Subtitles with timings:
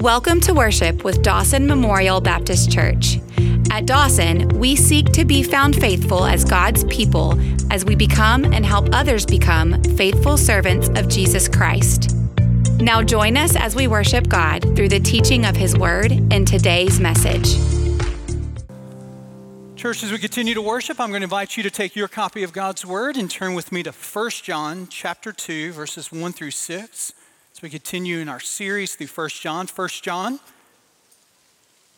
[0.00, 3.18] Welcome to worship with Dawson Memorial Baptist Church.
[3.70, 7.34] At Dawson, we seek to be found faithful as God's people
[7.72, 12.14] as we become and help others become faithful servants of Jesus Christ.
[12.78, 17.00] Now join us as we worship God through the teaching of His Word and today's
[17.00, 17.56] message.
[19.76, 22.42] Church, as we continue to worship, I'm going to invite you to take your copy
[22.42, 26.50] of God's Word and turn with me to 1 John chapter 2, verses 1 through
[26.50, 27.14] 6.
[27.66, 30.38] We continue in our series through 1 John, 1 John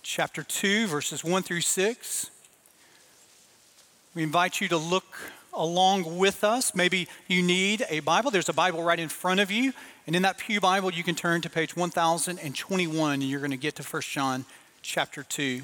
[0.02, 2.30] chapter 2, verses 1 through 6.
[4.14, 5.04] We invite you to look
[5.52, 6.74] along with us.
[6.74, 8.30] Maybe you need a Bible.
[8.30, 9.74] There's a Bible right in front of you.
[10.06, 13.58] And in that Pew Bible, you can turn to page 1021 and you're going to
[13.58, 14.46] get to 1 John
[14.80, 15.60] chapter 2.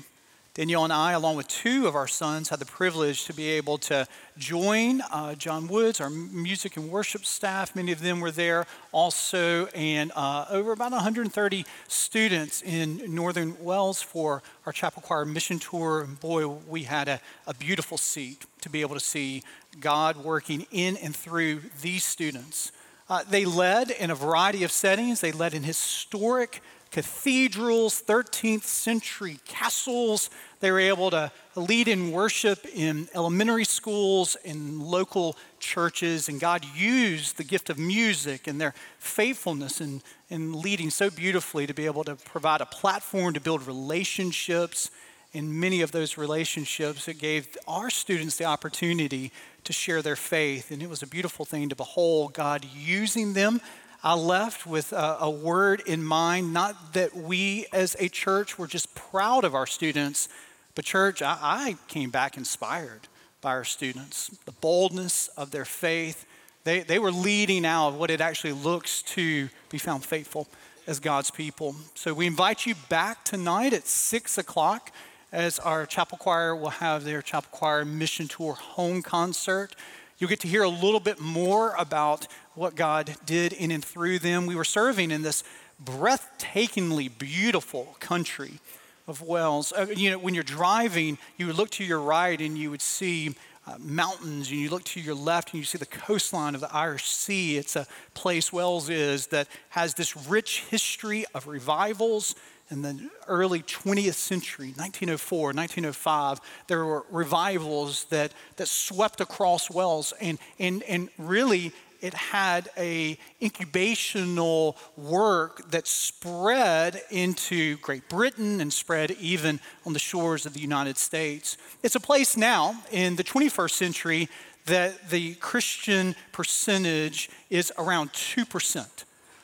[0.54, 3.76] Danielle and I, along with two of our sons, had the privilege to be able
[3.78, 4.06] to
[4.38, 7.74] join uh, John Woods, our music and worship staff.
[7.74, 14.00] Many of them were there also, and uh, over about 130 students in Northern Wales
[14.00, 16.02] for our chapel choir mission tour.
[16.02, 19.42] And boy, we had a, a beautiful seat to be able to see
[19.80, 22.70] God working in and through these students.
[23.08, 25.20] Uh, they led in a variety of settings.
[25.20, 26.62] They led in historic
[26.94, 30.30] cathedrals, 13th century castles.
[30.60, 36.64] They were able to lead in worship in elementary schools, in local churches, and God
[36.64, 41.86] used the gift of music and their faithfulness in, in leading so beautifully to be
[41.86, 44.88] able to provide a platform to build relationships.
[45.32, 49.32] In many of those relationships, it gave our students the opportunity
[49.64, 50.70] to share their faith.
[50.70, 53.60] And it was a beautiful thing to behold God using them
[54.04, 58.66] I left with a, a, word in mind, not that we as a church were
[58.66, 60.28] just proud of our students,
[60.74, 63.08] but church, I, I came back inspired
[63.40, 64.28] by our students.
[64.44, 66.26] The boldness of their faith,
[66.64, 70.48] they, they were leading out of what it actually looks to be found faithful
[70.86, 71.74] as God's people.
[71.94, 74.92] So we invite you back tonight at 6 o'clock
[75.32, 79.74] as our chapel choir will have their chapel choir mission tour home concert.
[80.18, 84.18] You'll get to hear a little bit more about what God did in and through
[84.18, 84.46] them.
[84.46, 85.44] We were serving in this
[85.82, 88.60] breathtakingly beautiful country
[89.06, 89.72] of Wales.
[89.72, 92.82] Uh, you know, when you're driving, you would look to your right and you would
[92.82, 93.34] see
[93.66, 96.74] uh, mountains, and you look to your left and you see the coastline of the
[96.74, 97.56] Irish Sea.
[97.56, 102.34] It's a place, Wales is, that has this rich history of revivals.
[102.70, 110.14] In the early 20th century, 1904, 1905, there were revivals that, that swept across Wales
[110.18, 111.72] and, and, and really
[112.04, 119.98] it had a incubational work that spread into Great Britain and spread even on the
[119.98, 121.56] shores of the United States.
[121.82, 124.28] It's a place now in the 21st century
[124.66, 128.86] that the Christian percentage is around 2%.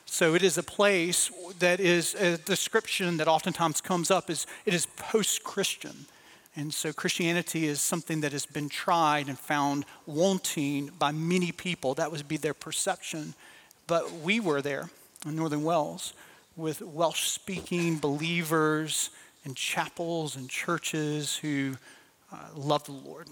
[0.05, 4.75] So it is a place that is a description that oftentimes comes up is it
[4.75, 6.05] is post-Christian.
[6.61, 11.95] And so Christianity is something that has been tried and found wanting by many people.
[11.95, 13.33] That would be their perception.
[13.87, 14.91] But we were there
[15.25, 16.13] in Northern Wales
[16.59, 19.09] with Welsh speaking believers
[19.47, 21.77] and chapels and churches who
[22.31, 22.37] uh,
[22.85, 23.29] the Lord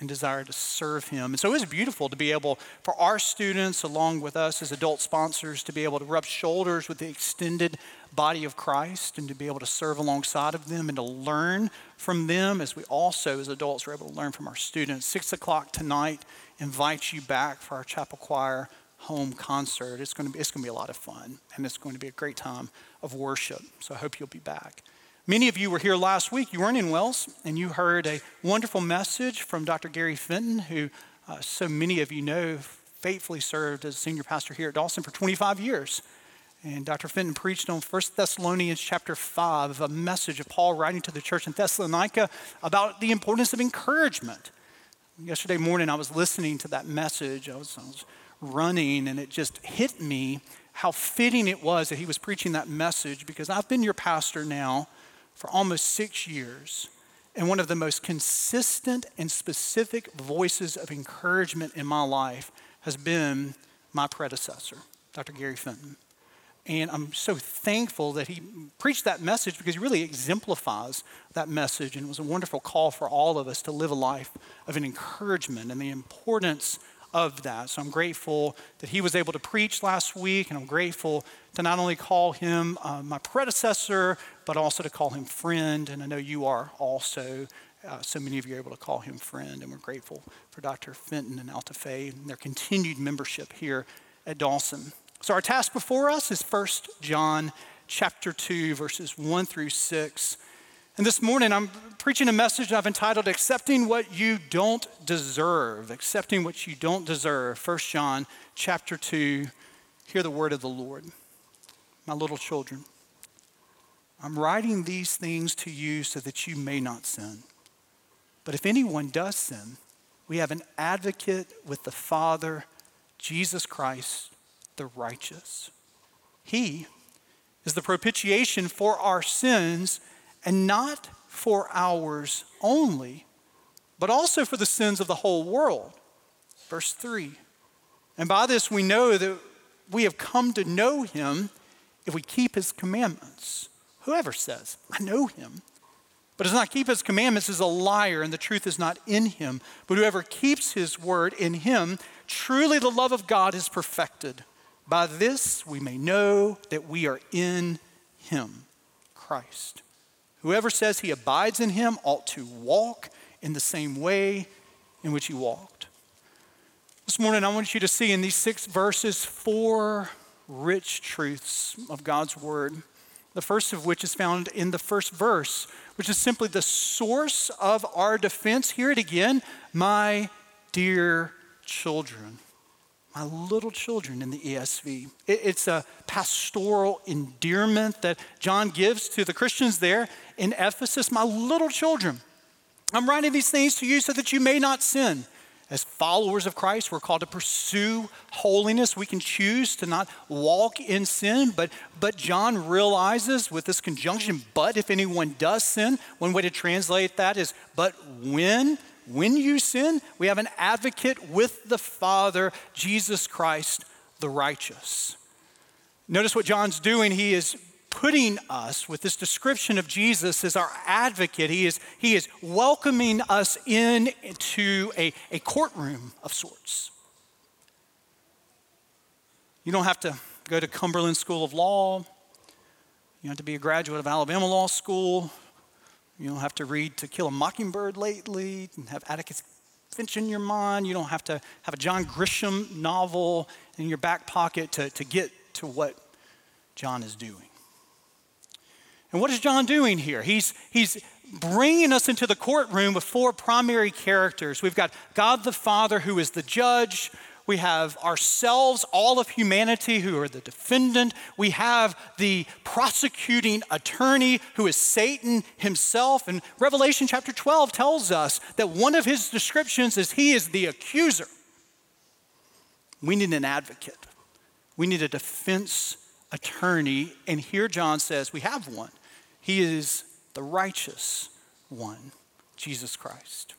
[0.00, 1.32] and desire to serve Him.
[1.32, 4.72] And so it was beautiful to be able, for our students, along with us as
[4.72, 7.78] adult sponsors, to be able to rub shoulders with the extended
[8.12, 11.70] body of Christ and to be able to serve alongside of them and to learn
[11.96, 15.06] from them as we also, as adults, are able to learn from our students.
[15.06, 16.22] Six o'clock tonight
[16.58, 18.68] invites you back for our chapel choir
[18.98, 20.00] home concert.
[20.00, 21.94] It's going to be, it's going to be a lot of fun and it's going
[21.94, 22.70] to be a great time
[23.02, 23.62] of worship.
[23.80, 24.82] So I hope you'll be back.
[25.26, 26.52] Many of you were here last week.
[26.52, 29.88] You weren't in Wales, and you heard a wonderful message from Dr.
[29.88, 30.90] Gary Fenton, who
[31.26, 35.10] uh, so many of you know faithfully served as senior pastor here at Dawson for
[35.12, 36.02] 25 years.
[36.62, 37.08] And Dr.
[37.08, 41.46] Fenton preached on 1 Thessalonians chapter 5, a message of Paul writing to the church
[41.46, 42.28] in Thessalonica
[42.62, 44.50] about the importance of encouragement.
[45.18, 47.48] Yesterday morning, I was listening to that message.
[47.48, 48.04] I was, I was
[48.42, 50.40] running, and it just hit me
[50.74, 54.44] how fitting it was that he was preaching that message because I've been your pastor
[54.44, 54.86] now
[55.34, 56.88] for almost six years.
[57.36, 62.52] And one of the most consistent and specific voices of encouragement in my life
[62.82, 63.54] has been
[63.92, 64.76] my predecessor,
[65.12, 65.32] Dr.
[65.32, 65.96] Gary Fenton.
[66.66, 68.40] And I'm so thankful that he
[68.78, 71.04] preached that message because he really exemplifies
[71.34, 71.94] that message.
[71.94, 74.30] And it was a wonderful call for all of us to live a life
[74.66, 76.78] of an encouragement and the importance
[77.14, 77.70] of that.
[77.70, 81.24] So I'm grateful that he was able to preach last week, and I'm grateful
[81.54, 85.88] to not only call him uh, my predecessor, but also to call him friend.
[85.88, 87.46] And I know you are also.
[87.86, 90.62] Uh, so many of you are able to call him friend, and we're grateful for
[90.62, 90.94] Dr.
[90.94, 93.84] Fenton and Alta Fe and their continued membership here
[94.26, 94.92] at Dawson.
[95.20, 96.66] So our task before us is 1
[97.02, 97.52] John
[97.86, 100.36] chapter 2, verses 1 through 6.
[100.96, 105.90] And this morning I'm preaching a message I've entitled Accepting What You Don't Deserve.
[105.90, 107.60] Accepting What You Don't Deserve.
[107.66, 109.46] 1 John chapter 2.
[110.06, 111.06] Hear the word of the Lord.
[112.06, 112.84] My little children,
[114.22, 117.38] I'm writing these things to you so that you may not sin.
[118.44, 119.78] But if anyone does sin,
[120.28, 122.66] we have an advocate with the Father,
[123.18, 124.30] Jesus Christ,
[124.76, 125.72] the righteous.
[126.44, 126.86] He
[127.64, 129.98] is the propitiation for our sins
[130.44, 133.26] and not for ours only,
[133.98, 135.92] but also for the sins of the whole world.
[136.68, 137.32] Verse 3.
[138.16, 139.38] And by this we know that
[139.90, 141.50] we have come to know him
[142.06, 143.68] if we keep his commandments.
[144.02, 145.62] Whoever says, I know him,
[146.36, 149.26] but does not keep his commandments is a liar, and the truth is not in
[149.26, 149.60] him.
[149.86, 154.44] But whoever keeps his word in him, truly the love of God is perfected.
[154.86, 157.78] By this we may know that we are in
[158.18, 158.64] him,
[159.14, 159.82] Christ.
[160.44, 163.08] Whoever says he abides in him ought to walk
[163.40, 164.46] in the same way
[165.02, 165.86] in which he walked.
[167.06, 170.10] This morning, I want you to see in these six verses four
[170.46, 172.82] rich truths of God's word.
[173.32, 177.50] The first of which is found in the first verse, which is simply the source
[177.58, 178.72] of our defense.
[178.72, 179.42] Hear it again,
[179.72, 180.28] my
[180.72, 181.32] dear
[181.64, 182.38] children
[183.14, 185.08] my little children in the ESV.
[185.26, 191.12] It's a pastoral endearment that John gives to the Christians there in Ephesus.
[191.12, 192.20] My little children,
[192.92, 195.24] I'm writing these things to you so that you may not sin.
[195.70, 198.96] As followers of Christ, we're called to pursue holiness.
[198.96, 204.42] We can choose to not walk in sin, but, but John realizes with this conjunction,
[204.52, 209.58] but if anyone does sin, one way to translate that is, but when when you
[209.58, 213.84] sin, we have an advocate with the Father, Jesus Christ,
[214.20, 215.16] the righteous.
[216.08, 217.12] Notice what John's doing.
[217.12, 217.56] He is
[217.90, 221.48] putting us with this description of Jesus as our advocate.
[221.48, 226.90] He is, he is welcoming us into a, a courtroom of sorts.
[229.62, 230.18] You don't have to
[230.48, 231.98] go to Cumberland School of Law.
[231.98, 235.30] You don't have to be a graduate of Alabama Law School.
[236.18, 239.42] You don't have to read To Kill a Mockingbird lately and have Atticus
[239.90, 240.86] Finch in your mind.
[240.86, 245.04] You don't have to have a John Grisham novel in your back pocket to, to
[245.04, 245.96] get to what
[246.74, 247.48] John is doing.
[249.12, 250.22] And what is John doing here?
[250.22, 251.02] He's, he's
[251.32, 254.62] bringing us into the courtroom with four primary characters.
[254.62, 257.12] We've got God the Father, who is the judge.
[257.46, 261.12] We have ourselves, all of humanity, who are the defendant.
[261.36, 266.26] We have the prosecuting attorney, who is Satan himself.
[266.26, 270.66] And Revelation chapter 12 tells us that one of his descriptions is he is the
[270.66, 271.26] accuser.
[273.02, 273.98] We need an advocate,
[274.76, 275.98] we need a defense
[276.32, 277.12] attorney.
[277.26, 278.90] And here John says we have one.
[279.40, 281.28] He is the righteous
[281.68, 282.12] one,
[282.56, 283.54] Jesus Christ.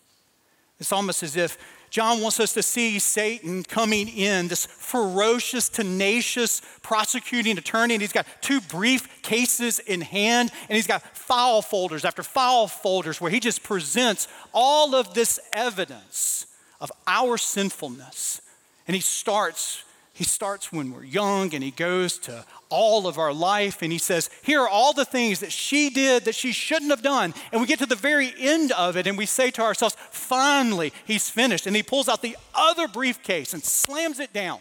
[0.79, 1.57] It's almost as if
[1.95, 8.11] John wants us to see Satan coming in, this ferocious, tenacious prosecuting attorney, and he's
[8.11, 13.31] got two brief cases in hand, and he's got file folders after file folders where
[13.31, 16.47] he just presents all of this evidence
[16.81, 18.41] of our sinfulness.
[18.89, 19.84] And he starts
[20.15, 23.97] he starts when we're young and he goes to all of our life and he
[23.97, 27.33] says, Here are all the things that she did that she shouldn't have done.
[27.51, 30.93] And we get to the very end of it and we say to ourselves, Finally,
[31.03, 31.67] he's finished.
[31.67, 34.59] And he pulls out the other briefcase and slams it down.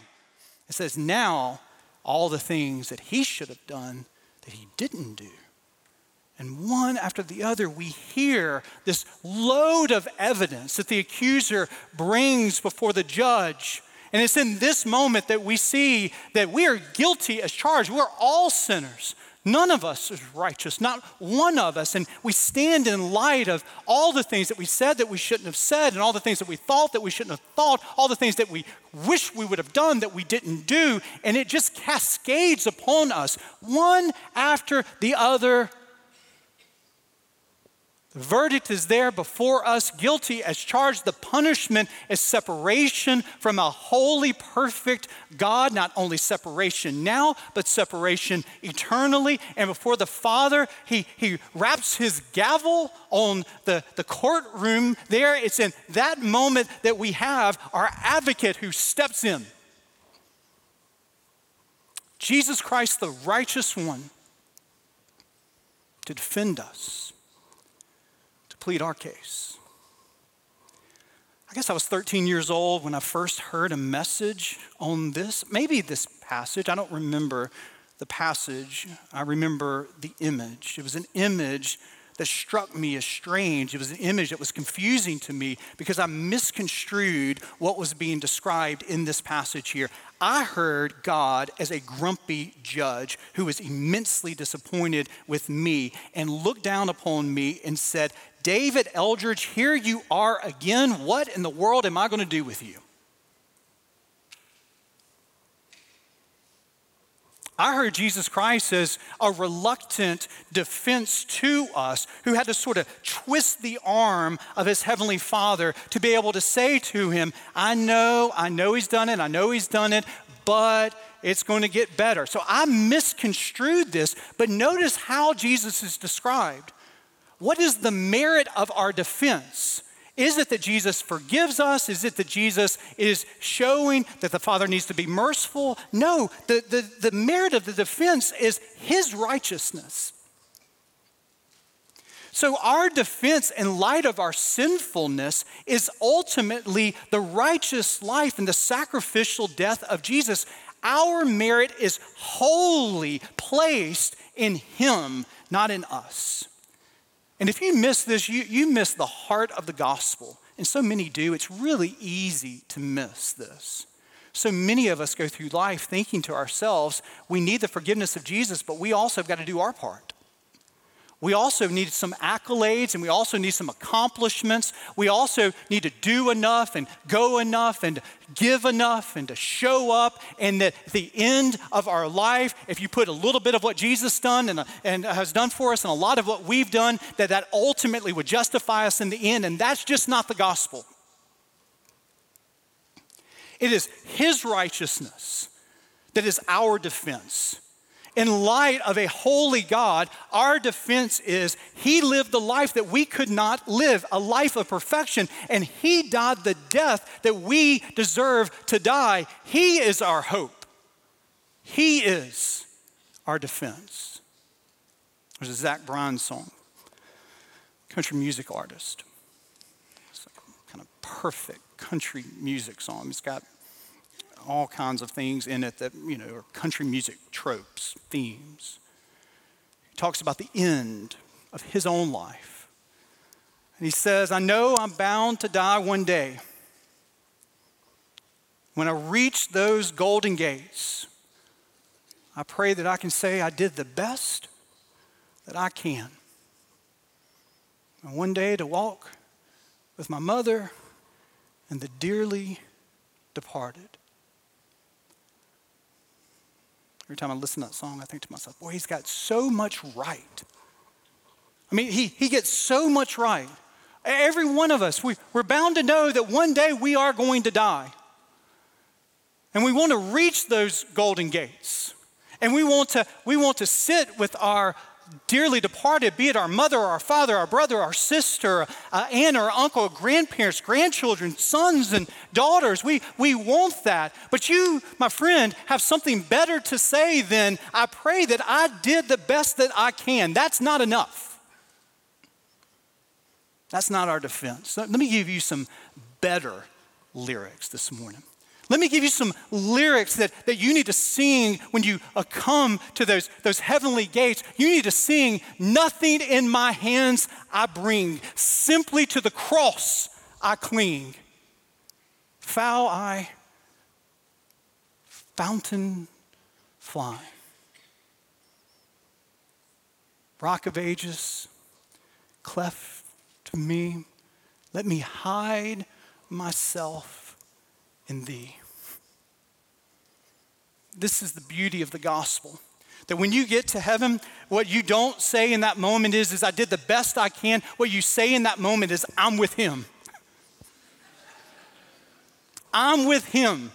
[0.67, 1.61] It says, Now,
[2.03, 4.07] all the things that he should have done
[4.41, 5.31] that he didn't do.
[6.37, 12.59] And one after the other, we hear this load of evidence that the accuser brings
[12.59, 13.81] before the judge
[14.15, 17.89] and it's in this moment that we see that we are guilty as charged.
[17.89, 19.13] We're all sinners.
[19.43, 21.95] None of us is righteous, not one of us.
[21.95, 25.47] And we stand in light of all the things that we said that we shouldn't
[25.47, 28.07] have said, and all the things that we thought that we shouldn't have thought, all
[28.07, 28.63] the things that we
[29.05, 31.01] wish we would have done that we didn't do.
[31.25, 35.69] And it just cascades upon us, one after the other
[38.15, 41.03] the verdict is there before us, guilty as charged.
[41.03, 45.73] The punishment is separation from a holy, perfect God.
[45.73, 49.41] Not only separation now, but separation eternally.
[49.57, 55.35] And before the Father, he, he raps his gavel on the, the courtroom there.
[55.35, 59.45] It's in that moment that we have our advocate who steps in.
[62.17, 64.09] Jesus Christ, the righteous one,
[66.05, 67.04] to defend us
[68.65, 69.57] plead our case.
[71.47, 75.45] I guess I was 13 years old when I first heard a message on this,
[75.51, 77.51] maybe this passage, I don't remember,
[77.99, 80.77] the passage, I remember the image.
[80.79, 81.77] It was an image
[82.17, 83.75] that struck me as strange.
[83.75, 88.19] It was an image that was confusing to me because I misconstrued what was being
[88.19, 89.89] described in this passage here.
[90.19, 96.63] I heard God as a grumpy judge who was immensely disappointed with me and looked
[96.63, 98.13] down upon me and said,
[98.45, 101.03] David Eldridge, here you are again.
[101.03, 102.75] What in the world am I going to do with you?
[107.57, 112.87] I heard Jesus Christ as a reluctant defense to us who had to sort of
[113.01, 117.73] twist the arm of his heavenly Father to be able to say to him, I
[117.73, 120.05] know, I know he's done it, I know he's done it,
[120.45, 122.27] but it's going to get better.
[122.27, 126.73] So I misconstrued this, but notice how Jesus is described.
[127.39, 129.81] What is the merit of our defense?
[130.17, 131.89] Is it that Jesus forgives us?
[131.89, 135.77] Is it that Jesus is showing that the Father needs to be merciful?
[135.91, 140.13] No, the, the, the merit of the defense is his righteousness.
[142.31, 148.51] So, our defense in light of our sinfulness is ultimately the righteous life and the
[148.51, 150.45] sacrificial death of Jesus.
[150.83, 156.43] Our merit is wholly placed in Him, not in us.
[157.39, 160.39] And if you miss this, you, you miss the heart of the gospel.
[160.57, 161.33] And so many do.
[161.33, 163.87] It's really easy to miss this.
[164.31, 168.23] So many of us go through life thinking to ourselves, we need the forgiveness of
[168.23, 170.13] Jesus, but we also have got to do our part.
[171.21, 174.73] We also need some accolades and we also need some accomplishments.
[174.95, 178.01] We also need to do enough and go enough and
[178.35, 180.21] give enough and to show up.
[180.39, 183.77] And at the end of our life, if you put a little bit of what
[183.77, 186.99] Jesus done and, and has done for us and a lot of what we've done,
[187.15, 189.45] that that ultimately would justify us in the end.
[189.45, 190.85] And that's just not the gospel.
[193.59, 195.47] It is His righteousness
[196.13, 197.61] that is our defense
[198.15, 203.05] in light of a holy God, our defense is He lived the life that we
[203.05, 208.49] could not live, a life of perfection, and He died the death that we deserve
[208.67, 209.27] to die.
[209.43, 210.65] He is our hope.
[211.61, 212.65] He is
[213.25, 214.21] our defense.
[215.39, 216.51] There's a Zach Bryan song,
[217.89, 219.03] country music artist.
[220.11, 223.07] It's a kind of perfect country music song.
[223.09, 223.43] It's got
[224.47, 228.79] all kinds of things in it that, you know, are country music tropes, themes.
[229.91, 231.15] He talks about the end
[231.53, 232.67] of his own life.
[233.77, 236.39] And he says, I know I'm bound to die one day.
[238.73, 241.07] When I reach those golden gates,
[242.35, 244.47] I pray that I can say I did the best
[245.45, 246.09] that I can.
[248.01, 249.11] And one day to walk
[249.97, 250.71] with my mother
[251.69, 252.59] and the dearly
[253.33, 253.97] departed.
[257.07, 259.49] Every time I listen to that song, I think to myself, boy, he's got so
[259.49, 260.43] much right.
[261.71, 263.47] I mean, he, he gets so much right.
[264.03, 267.43] Every one of us, we, we're bound to know that one day we are going
[267.43, 267.91] to die.
[269.53, 271.93] And we want to reach those golden gates.
[272.41, 274.75] And we want to, we want to sit with our
[275.27, 279.49] dearly departed, be it our mother, our father, our brother, our sister, uh, aunt or
[279.51, 282.83] uncle, grandparents, grandchildren, sons and daughters.
[282.83, 284.13] We, we want that.
[284.31, 289.07] But you, my friend, have something better to say than, I pray that I did
[289.07, 290.33] the best that I can.
[290.33, 291.39] That's not enough.
[293.69, 294.77] That's not our defense.
[294.77, 295.67] Let me give you some
[296.21, 296.65] better
[297.13, 298.23] lyrics this morning.
[298.69, 302.23] Let me give you some lyrics that, that you need to sing when you uh,
[302.23, 304.43] come to those, those heavenly gates.
[304.57, 310.09] You need to sing, Nothing in my hands I bring, simply to the cross
[310.41, 311.13] I cling.
[312.39, 313.29] Foul I,
[315.05, 316.07] fountain
[316.79, 317.19] fly.
[320.41, 321.47] Rock of ages,
[322.43, 323.05] cleft
[323.45, 324.05] to me,
[324.73, 325.85] let me hide
[326.29, 327.24] myself
[328.07, 328.55] in thee.
[330.97, 332.59] This is the beauty of the gospel.
[333.07, 334.19] That when you get to heaven,
[334.49, 337.61] what you don't say in that moment is, is I did the best I can.
[337.77, 339.85] What you say in that moment is, I'm with him.
[342.73, 343.71] I'm with him.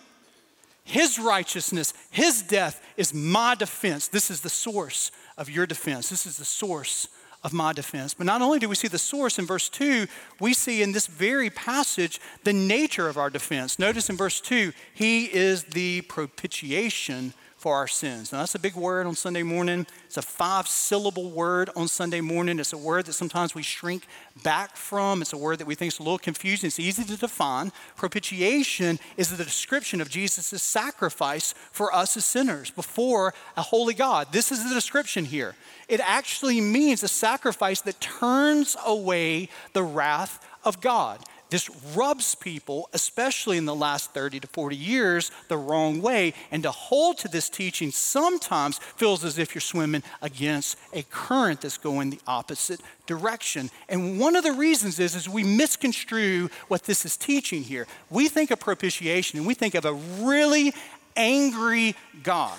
[0.84, 4.08] His righteousness, his death is my defense.
[4.08, 6.08] This is the source of your defense.
[6.08, 7.06] This is the source
[7.42, 8.14] of my defense.
[8.14, 10.06] But not only do we see the source in verse 2,
[10.40, 13.78] we see in this very passage the nature of our defense.
[13.78, 18.32] Notice in verse 2, he is the propitiation for our sins.
[18.32, 19.86] Now, that's a big word on Sunday morning.
[20.06, 22.58] It's a five syllable word on Sunday morning.
[22.58, 24.06] It's a word that sometimes we shrink
[24.42, 25.20] back from.
[25.20, 26.68] It's a word that we think is a little confusing.
[26.68, 27.70] It's easy to define.
[27.96, 34.28] Propitiation is the description of Jesus' sacrifice for us as sinners before a holy God.
[34.32, 35.54] This is the description here.
[35.86, 41.20] It actually means a sacrifice that turns away the wrath of God.
[41.50, 46.32] This rubs people, especially in the last 30 to 40 years, the wrong way.
[46.50, 51.60] And to hold to this teaching sometimes feels as if you're swimming against a current
[51.60, 53.70] that's going the opposite direction.
[53.88, 57.86] And one of the reasons is, is we misconstrue what this is teaching here.
[58.08, 60.72] We think of propitiation and we think of a really
[61.16, 62.58] angry God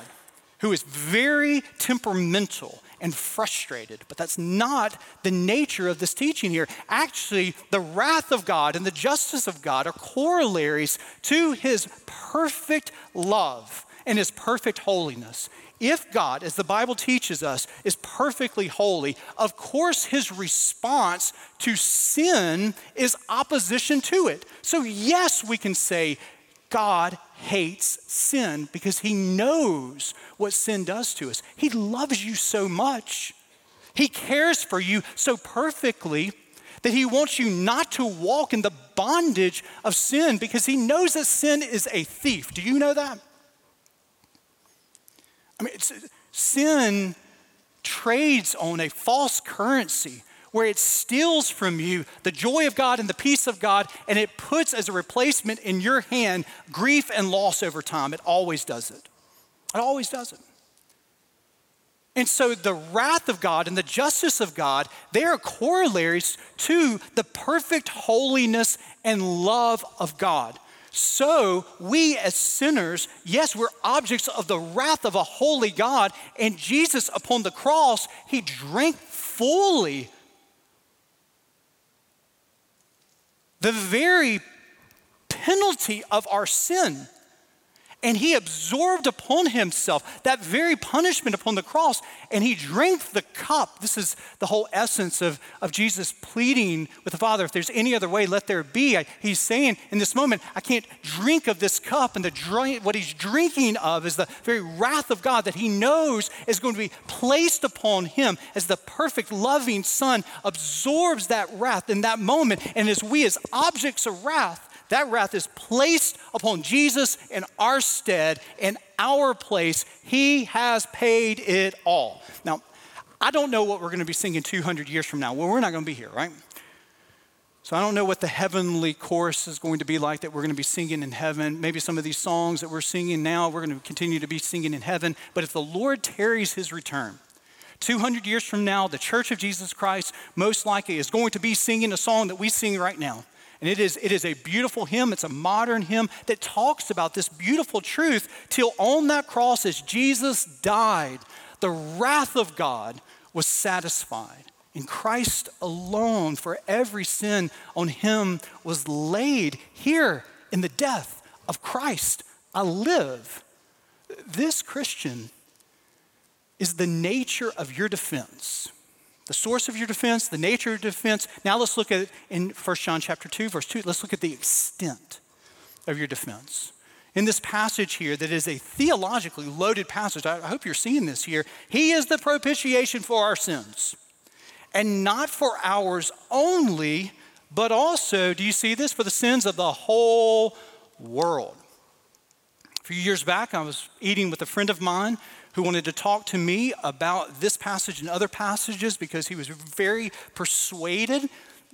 [0.59, 4.01] who is very temperamental and frustrated.
[4.07, 6.67] But that's not the nature of this teaching here.
[6.87, 12.91] Actually, the wrath of God and the justice of God are corollaries to his perfect
[13.13, 15.49] love and his perfect holiness.
[15.79, 21.75] If God, as the Bible teaches us, is perfectly holy, of course his response to
[21.75, 24.45] sin is opposition to it.
[24.61, 26.19] So, yes, we can say
[26.69, 31.43] God hates sin because he knows what sin does to us.
[31.55, 33.33] He loves you so much.
[33.93, 36.31] He cares for you so perfectly
[36.83, 41.13] that he wants you not to walk in the bondage of sin because he knows
[41.13, 42.53] that sin is a thief.
[42.53, 43.19] Do you know that?
[45.59, 45.75] I mean,
[46.31, 47.15] sin
[47.83, 53.09] trades on a false currency where it steals from you the joy of God and
[53.09, 57.31] the peace of God, and it puts as a replacement in your hand grief and
[57.31, 58.13] loss over time.
[58.13, 59.07] It always does it.
[59.73, 60.39] It always does it.
[62.15, 66.99] And so the wrath of God and the justice of God, they are corollaries to
[67.15, 70.59] the perfect holiness and love of God.
[70.93, 76.11] So, we as sinners, yes, we're objects of the wrath of a holy God.
[76.37, 80.09] And Jesus, upon the cross, he drank fully
[83.61, 84.41] the very
[85.29, 87.07] penalty of our sin.
[88.03, 93.21] And he absorbed upon himself that very punishment upon the cross, and he drank the
[93.21, 93.79] cup.
[93.79, 97.93] This is the whole essence of, of Jesus pleading with the Father if there's any
[97.93, 98.97] other way, let there be.
[98.97, 102.15] I, he's saying in this moment, I can't drink of this cup.
[102.15, 105.69] And the drink, what he's drinking of is the very wrath of God that he
[105.69, 111.49] knows is going to be placed upon him as the perfect, loving Son absorbs that
[111.53, 112.61] wrath in that moment.
[112.75, 117.81] And as we, as objects of wrath, that wrath is placed upon Jesus in our
[117.81, 119.85] stead, in our place.
[120.03, 122.21] He has paid it all.
[122.45, 122.61] Now,
[123.19, 125.33] I don't know what we're going to be singing 200 years from now.
[125.33, 126.31] Well, we're not going to be here, right?
[127.63, 130.41] So I don't know what the heavenly chorus is going to be like that we're
[130.41, 131.61] going to be singing in heaven.
[131.61, 134.39] Maybe some of these songs that we're singing now, we're going to continue to be
[134.39, 135.15] singing in heaven.
[135.33, 137.19] But if the Lord tarries his return,
[137.79, 141.53] 200 years from now, the Church of Jesus Christ most likely is going to be
[141.53, 143.23] singing a song that we sing right now.
[143.61, 145.13] And it is, it is a beautiful hymn.
[145.13, 149.81] It's a modern hymn that talks about this beautiful truth till on that cross, as
[149.81, 151.19] Jesus died,
[151.59, 152.99] the wrath of God
[153.33, 154.45] was satisfied.
[154.73, 159.59] In Christ alone, for every sin on him was laid.
[159.73, 162.23] Here in the death of Christ,
[162.55, 163.43] I live.
[164.25, 165.29] This Christian
[166.57, 168.71] is the nature of your defense
[169.31, 171.25] the source of your defense, the nature of defense.
[171.45, 173.83] Now let's look at it in 1 John chapter 2, verse 2.
[173.85, 175.21] Let's look at the extent
[175.87, 176.73] of your defense.
[177.15, 181.23] In this passage here, that is a theologically loaded passage, I hope you're seeing this
[181.23, 181.45] here.
[181.69, 183.95] He is the propitiation for our sins,
[184.73, 187.13] and not for ours only,
[187.55, 188.91] but also, do you see this?
[188.91, 190.57] For the sins of the whole
[190.99, 191.55] world.
[192.81, 195.19] A few years back, I was eating with a friend of mine
[195.53, 199.47] who wanted to talk to me about this passage and other passages because he was
[199.47, 201.29] very persuaded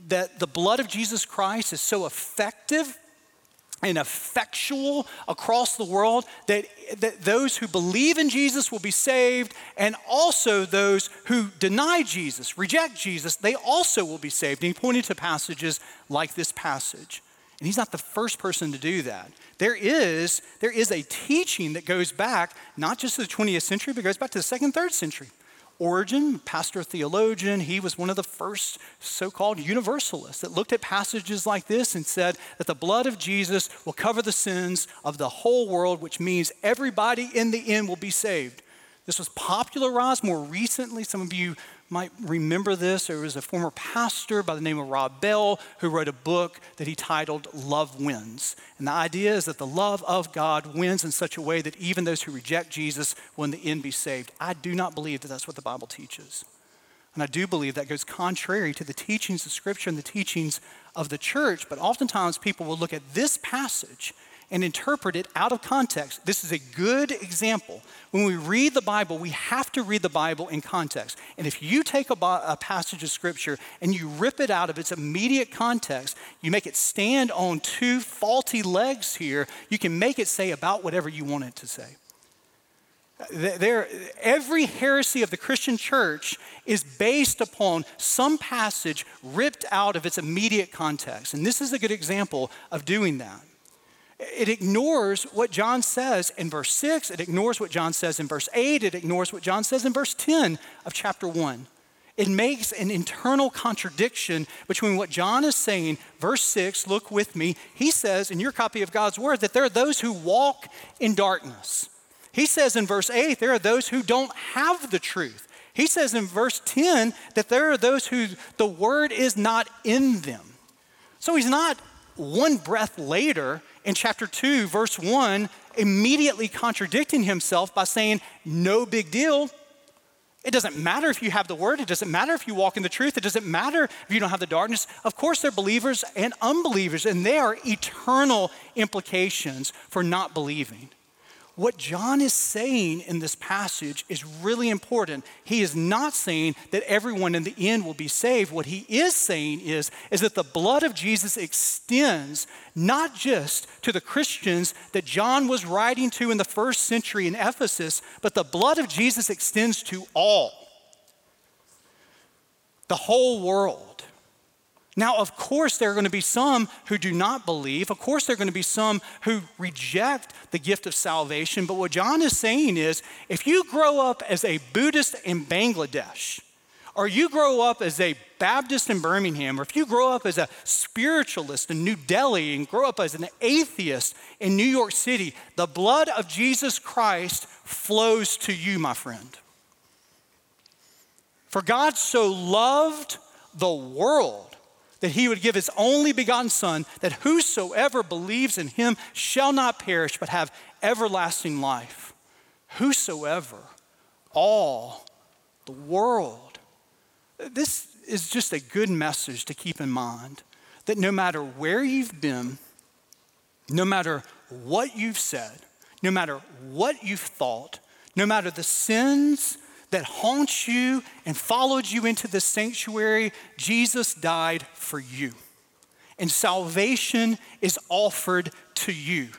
[0.10, 2.98] that the blood of Jesus Christ is so effective
[3.82, 6.66] and effectual across the world that,
[6.98, 12.58] that those who believe in Jesus will be saved, and also those who deny Jesus,
[12.58, 14.62] reject Jesus, they also will be saved.
[14.62, 17.22] And he pointed to passages like this passage.
[17.60, 19.32] And he's not the first person to do that.
[19.58, 23.94] There is, there is a teaching that goes back not just to the 20th century,
[23.94, 25.30] but goes back to the second, third century.
[25.80, 30.82] Origen, pastor theologian, he was one of the first so called universalists that looked at
[30.82, 35.20] passages like this and said that the blood of Jesus will cover the sins of
[35.20, 38.64] the whole world, which means everybody in the end will be saved.
[39.06, 41.04] This was popularized more recently.
[41.04, 41.56] Some of you
[41.90, 43.08] might remember this.
[43.08, 46.60] There was a former pastor by the name of Rob Bell who wrote a book
[46.78, 48.56] that he titled Love Wins.
[48.78, 51.78] And the idea is that the love of God wins in such a way that
[51.78, 54.32] even those who reject Jesus will in the end be saved.
[54.40, 56.44] I do not believe that that's what the Bible teaches.
[57.14, 60.62] And I do believe that goes contrary to the teachings of Scripture and the teachings
[60.96, 61.68] of the church.
[61.68, 64.14] But oftentimes people will look at this passage
[64.50, 66.26] and interpret it out of context.
[66.26, 67.82] This is a good example.
[68.12, 71.18] When we read the Bible, we have to read the Bible in context.
[71.38, 74.80] And if you take a, a, passage of Scripture and you rip it out of
[74.80, 80.18] its immediate context, you make it stand on two faulty legs here, you can make
[80.18, 81.98] it say about whatever you want it to say.
[83.34, 83.88] There,
[84.22, 90.20] every heresy of the Christian church is based upon some passage ripped out of its
[90.20, 91.34] immediate context.
[91.34, 93.42] And this is a good example of doing that.
[94.20, 98.50] It ignores what John says in verse 6, it ignores what John says in verse
[98.54, 101.68] 8, it ignores what John says in verse 10 of chapter 1.
[102.18, 106.00] It makes an internal contradiction between what John is saying.
[106.20, 107.56] Verse 6, look with me.
[107.76, 110.68] He says in your copy of God's word that there are those who walk
[111.00, 111.88] in darkness.
[112.32, 115.48] He says in verse 8, there are those who don't have the truth.
[115.76, 120.22] He says in verse 10 that there are those who the word is not in
[120.22, 120.42] them.
[121.20, 121.78] So he's not
[122.16, 129.10] one breath later in chapter 2, verse 1, immediately contradicting himself by saying, No big
[129.10, 129.50] deal.
[130.44, 131.80] It doesn't matter if you have the word.
[131.80, 133.18] It doesn't matter if you walk in the truth.
[133.18, 134.88] It doesn't matter if you don't have the darkness.
[135.06, 140.90] Of course, they're believers and unbelievers, and there are eternal implications for not believing.
[141.58, 145.26] What John is saying in this passage is really important.
[145.44, 148.52] He is not saying that everyone in the end will be saved.
[148.52, 153.92] What he is saying is, is that the blood of Jesus extends not just to
[153.92, 158.44] the Christians that John was writing to in the first century in Ephesus, but the
[158.44, 160.52] blood of Jesus extends to all,
[162.88, 163.87] the whole world.
[164.98, 167.92] Now, of course, there are going to be some who do not believe.
[167.92, 171.68] Of course, there are going to be some who reject the gift of salvation.
[171.68, 176.40] But what John is saying is if you grow up as a Buddhist in Bangladesh,
[176.96, 180.40] or you grow up as a Baptist in Birmingham, or if you grow up as
[180.40, 185.36] a spiritualist in New Delhi and grow up as an atheist in New York City,
[185.58, 189.38] the blood of Jesus Christ flows to you, my friend.
[191.50, 193.18] For God so loved
[193.54, 194.47] the world
[195.00, 199.80] that he would give his only begotten Son, that whosoever believes in him shall not
[199.80, 202.14] perish, but have everlasting life.
[202.78, 203.58] Whosoever,
[204.32, 205.06] all,
[205.66, 206.60] the world.
[207.38, 210.44] This is just a good message to keep in mind
[210.86, 212.58] that no matter where you've been,
[213.70, 214.24] no matter
[214.64, 215.60] what you've said,
[216.02, 217.80] no matter what you've thought,
[218.16, 219.58] no matter the sins
[219.92, 225.34] that haunts you and followed you into the sanctuary, Jesus died for you.
[226.20, 229.30] And salvation is offered to you.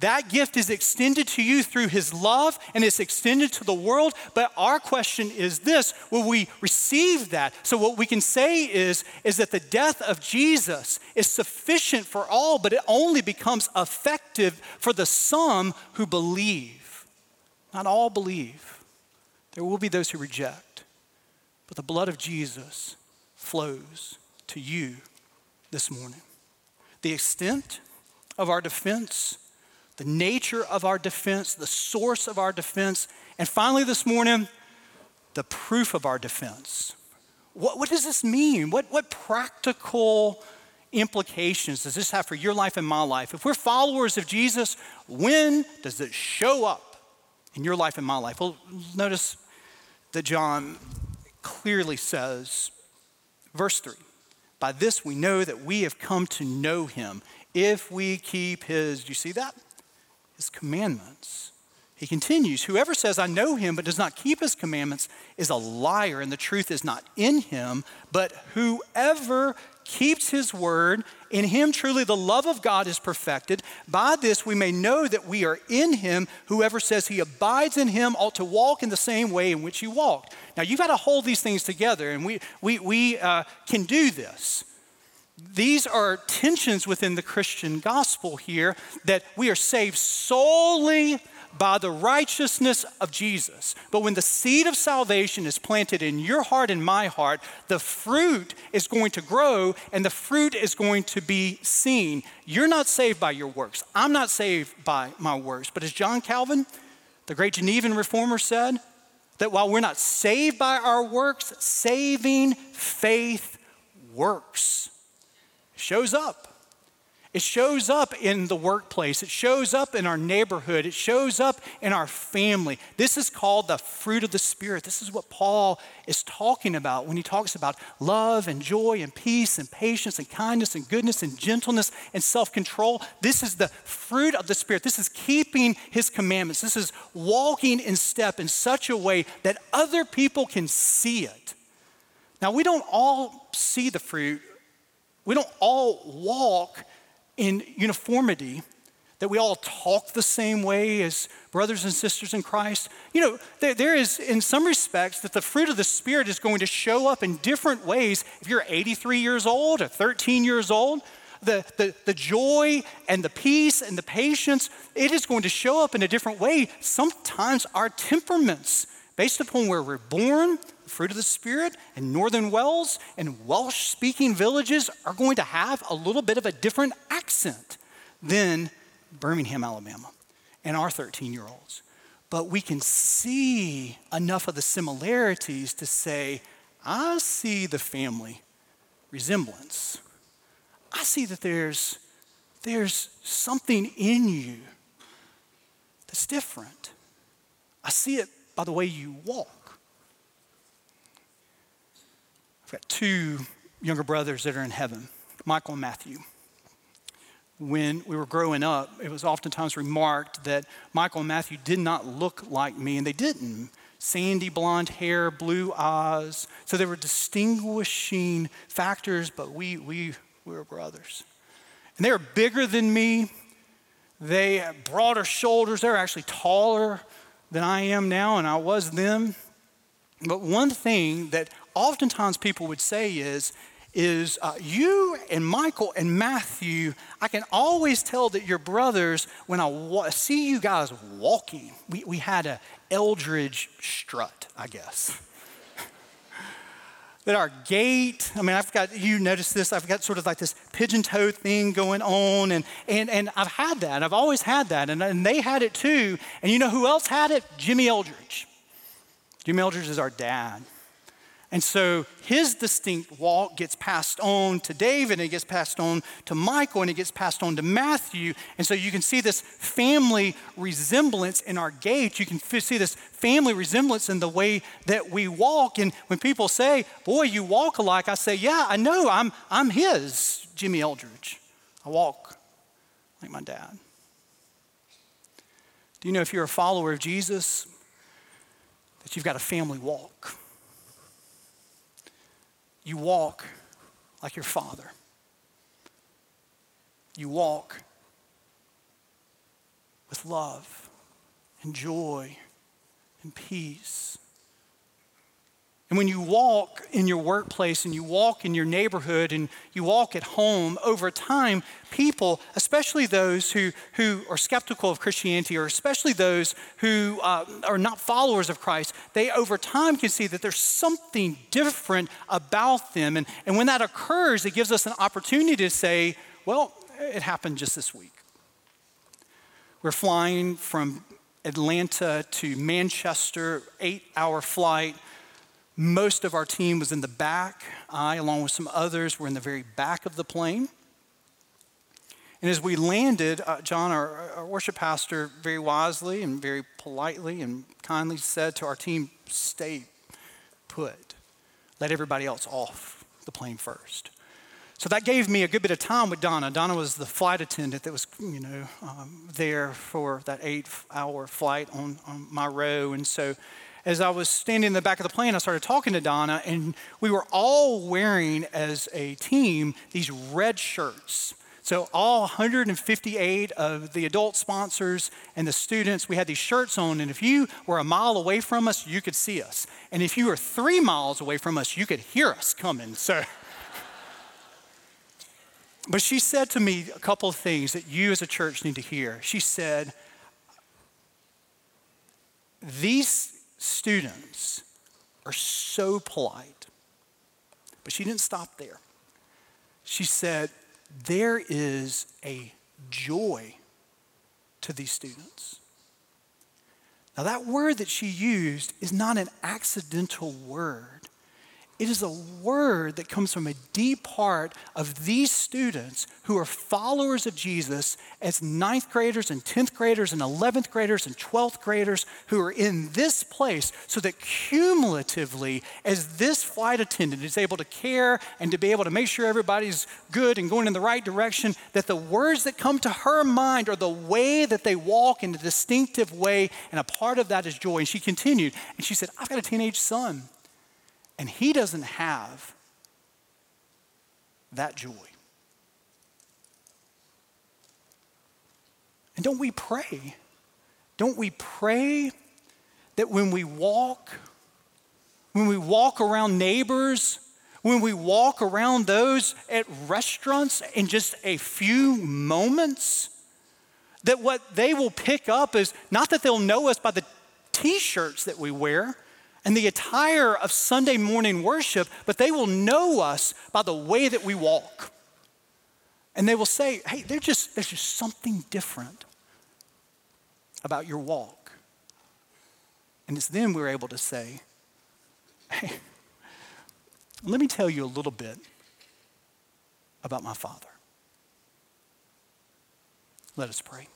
[0.00, 4.12] That gift is extended to you through his love and it's extended to the world.
[4.34, 7.54] But our question is this will we receive that?
[7.62, 12.26] So, what we can say is, is that the death of Jesus is sufficient for
[12.28, 17.06] all, but it only becomes effective for the some who believe.
[17.72, 18.77] Not all believe.
[19.58, 20.84] There will be those who reject,
[21.66, 22.94] but the blood of Jesus
[23.34, 24.16] flows
[24.46, 24.98] to you
[25.72, 26.20] this morning.
[27.02, 27.80] The extent
[28.38, 29.36] of our defense,
[29.96, 34.46] the nature of our defense, the source of our defense, and finally this morning,
[35.34, 36.92] the proof of our defense.
[37.54, 38.70] What, what does this mean?
[38.70, 40.40] What, what practical
[40.92, 43.34] implications does this have for your life and my life?
[43.34, 44.76] If we're followers of Jesus,
[45.08, 46.94] when does it show up
[47.56, 48.38] in your life and my life?
[48.38, 48.56] Well,
[48.94, 49.36] notice
[50.12, 50.76] that John
[51.42, 52.70] clearly says,
[53.54, 53.94] verse 3
[54.60, 57.22] By this we know that we have come to know him
[57.54, 59.54] if we keep his, do you see that?
[60.36, 61.52] His commandments.
[61.96, 65.56] He continues, Whoever says, I know him, but does not keep his commandments is a
[65.56, 67.84] liar, and the truth is not in him.
[68.12, 69.56] But whoever
[69.88, 73.62] keeps his word, in him truly the love of God is perfected.
[73.88, 76.28] By this we may know that we are in him.
[76.46, 79.78] Whoever says he abides in him ought to walk in the same way in which
[79.78, 80.34] he walked.
[80.56, 84.10] Now you've got to hold these things together, and we, we, we uh, can do
[84.10, 84.64] this.
[85.54, 91.18] These are tensions within the Christian gospel here that we are saved solely
[91.56, 93.74] by the righteousness of Jesus.
[93.90, 97.78] But when the seed of salvation is planted in your heart and my heart, the
[97.78, 102.22] fruit is going to grow and the fruit is going to be seen.
[102.44, 103.82] You're not saved by your works.
[103.94, 105.70] I'm not saved by my works.
[105.70, 106.66] But as John Calvin
[107.26, 108.78] The great Genevan reformer said
[109.36, 113.58] that while we're not saved by our works, saving faith
[114.14, 114.90] works.
[115.76, 116.57] Shows up.
[117.38, 119.22] It shows up in the workplace.
[119.22, 120.86] It shows up in our neighborhood.
[120.86, 122.80] It shows up in our family.
[122.96, 124.82] This is called the fruit of the Spirit.
[124.82, 129.14] This is what Paul is talking about when he talks about love and joy and
[129.14, 133.02] peace and patience and kindness and goodness and gentleness and self control.
[133.20, 134.82] This is the fruit of the Spirit.
[134.82, 136.60] This is keeping his commandments.
[136.60, 141.54] This is walking in step in such a way that other people can see it.
[142.42, 144.42] Now, we don't all see the fruit,
[145.24, 146.84] we don't all walk
[147.38, 148.62] in uniformity,
[149.20, 152.88] that we all talk the same way as brothers and sisters in Christ.
[153.12, 156.38] You know, there, there is, in some respects, that the fruit of the Spirit is
[156.38, 160.70] going to show up in different ways if you're 83 years old or 13 years
[160.70, 161.00] old.
[161.40, 165.84] The, the, the joy and the peace and the patience, it is going to show
[165.84, 166.68] up in a different way.
[166.80, 172.50] Sometimes our temperaments, based upon where we're born, the fruit of the Spirit in northern
[172.50, 176.92] Wales and Welsh speaking villages are going to have a little bit of a different
[177.28, 177.76] accent
[178.22, 178.70] than
[179.20, 180.10] Birmingham, Alabama,
[180.64, 181.82] and our 13 year olds.
[182.30, 186.40] But we can see enough of the similarities to say,
[186.86, 188.40] I see the family
[189.10, 189.98] resemblance.
[190.90, 191.98] I see that there's,
[192.62, 194.56] there's something in you
[196.06, 196.92] that's different.
[197.84, 199.78] I see it by the way you walk.
[202.64, 203.40] I've got two
[203.82, 205.10] younger brothers that are in heaven,
[205.44, 206.20] Michael and Matthew.
[207.58, 212.06] When we were growing up, it was oftentimes remarked that Michael and Matthew did not
[212.06, 213.70] look like me, and they didn't.
[213.98, 216.46] Sandy blonde hair, blue eyes.
[216.66, 221.24] So they were distinguishing factors, but we, we, we were brothers.
[221.96, 223.32] And they were bigger than me.
[224.20, 225.80] They had broader shoulders.
[225.80, 227.00] They were actually taller
[227.50, 229.34] than I am now, and I was them.
[230.26, 233.52] But one thing that oftentimes people would say is,
[233.94, 239.60] is uh, you and Michael and Matthew, I can always tell that you're brothers when
[239.60, 241.72] I wa- see you guys walking.
[241.88, 245.20] We, we had a Eldridge strut, I guess.
[247.24, 250.38] that our gait, I mean, I've got, you notice this, I've got sort of like
[250.38, 254.02] this pigeon toe thing going on, and, and, and I've had that.
[254.02, 256.18] I've always had that, and, and they had it too.
[256.42, 257.44] And you know who else had it?
[257.56, 258.46] Jimmy Eldridge.
[259.44, 260.62] Jimmy Eldridge is our dad.
[261.50, 266.02] And so his distinct walk gets passed on to David, and it gets passed on
[266.26, 268.34] to Michael, and it gets passed on to Matthew.
[268.58, 272.20] And so you can see this family resemblance in our gait.
[272.20, 275.78] You can see this family resemblance in the way that we walk.
[275.78, 279.70] And when people say, Boy, you walk alike, I say, Yeah, I know, I'm, I'm
[279.70, 281.40] his, Jimmy Eldridge.
[281.86, 282.36] I walk
[283.22, 283.78] like my dad.
[286.00, 287.66] Do you know if you're a follower of Jesus,
[289.02, 290.37] that you've got a family walk?
[292.88, 293.44] You walk
[294.22, 294.92] like your father.
[297.18, 297.82] You walk
[300.08, 300.88] with love
[301.62, 302.38] and joy
[303.22, 304.16] and peace
[305.90, 309.84] and when you walk in your workplace and you walk in your neighborhood and you
[309.84, 315.64] walk at home, over time, people, especially those who, who are skeptical of Christianity or
[315.64, 320.42] especially those who uh, are not followers of Christ, they over time can see that
[320.42, 323.16] there's something different about them.
[323.16, 327.56] And, and when that occurs, it gives us an opportunity to say, well, it happened
[327.56, 328.12] just this week.
[329.80, 331.02] We're flying from
[331.46, 334.94] Atlanta to Manchester, eight hour flight
[335.80, 337.62] most of our team was in the back.
[337.88, 340.68] I, along with some others, were in the very back of the plane.
[342.42, 347.42] And as we landed, uh, John, our, our, worship pastor, very wisely and very politely
[347.42, 349.84] and kindly said to our team, Stay
[350.66, 351.14] put.
[351.78, 354.10] Let everybody else off the plane first.
[354.78, 356.50] So that gave me a good bit of time with Donna.
[356.50, 361.28] Donna was the flight attendant that was, you know, um, there for that eight hour
[361.28, 362.92] flight on, on my row.
[362.92, 363.36] And so
[363.88, 366.42] as I was standing in the back of the plane, I started talking to Donna,
[366.44, 371.32] and we were all wearing as a team these red shirts.
[371.62, 377.00] So, all 158 of the adult sponsors and the students, we had these shirts on.
[377.00, 379.66] And if you were a mile away from us, you could see us.
[379.90, 382.94] And if you were three miles away from us, you could hear us coming.
[382.94, 383.22] So,
[385.88, 388.74] but she said to me a couple of things that you as a church need
[388.74, 389.18] to hear.
[389.22, 389.94] She said,
[392.60, 394.62] These students
[395.26, 396.66] are so polite.
[397.84, 398.80] But she didn't stop there.
[399.84, 400.50] She said,
[401.04, 402.52] There is a
[402.90, 403.56] joy
[404.62, 405.56] to these students.
[407.16, 410.97] Now, that word that she used is not an accidental word.
[411.78, 412.10] It is a
[412.42, 417.96] word that comes from a deep heart of these students who are followers of Jesus
[418.20, 422.90] as ninth graders and 10th graders and 11th graders and 12th graders who are in
[422.94, 428.58] this place so that cumulatively, as this flight attendant is able to care and to
[428.58, 431.94] be able to make sure everybody's good and going in the right direction, that the
[431.94, 436.12] words that come to her mind are the way that they walk in a distinctive
[436.12, 437.78] way, and a part of that is joy.
[437.78, 440.24] And she continued, and she said, I've got a teenage son.
[441.18, 442.54] And he doesn't have
[444.52, 444.92] that joy.
[449.16, 450.14] And don't we pray?
[450.96, 452.12] Don't we pray
[452.96, 454.12] that when we walk,
[455.32, 457.18] when we walk around neighbors,
[457.62, 463.10] when we walk around those at restaurants in just a few moments,
[464.04, 467.04] that what they will pick up is not that they'll know us by the
[467.52, 468.96] t shirts that we wear,
[469.48, 474.06] and the attire of Sunday morning worship, but they will know us by the way
[474.06, 474.92] that we walk.
[476.14, 479.06] And they will say, hey, just, there's just something different
[480.64, 481.52] about your walk.
[483.08, 484.40] And it's then we're able to say,
[485.50, 485.70] hey,
[487.24, 488.36] let me tell you a little bit
[490.04, 490.68] about my Father.
[493.34, 493.88] Let us pray.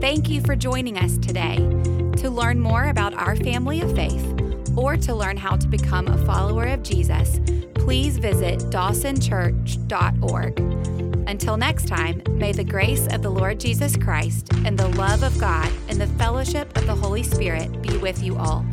[0.00, 1.56] Thank you for joining us today.
[2.16, 4.24] To learn more about our family of faith
[4.74, 7.38] or to learn how to become a follower of Jesus,
[7.74, 10.58] please visit dawsonchurch.org.
[11.28, 15.38] Until next time, may the grace of the Lord Jesus Christ and the love of
[15.38, 18.64] God and the fellowship of the Holy Spirit be with you all.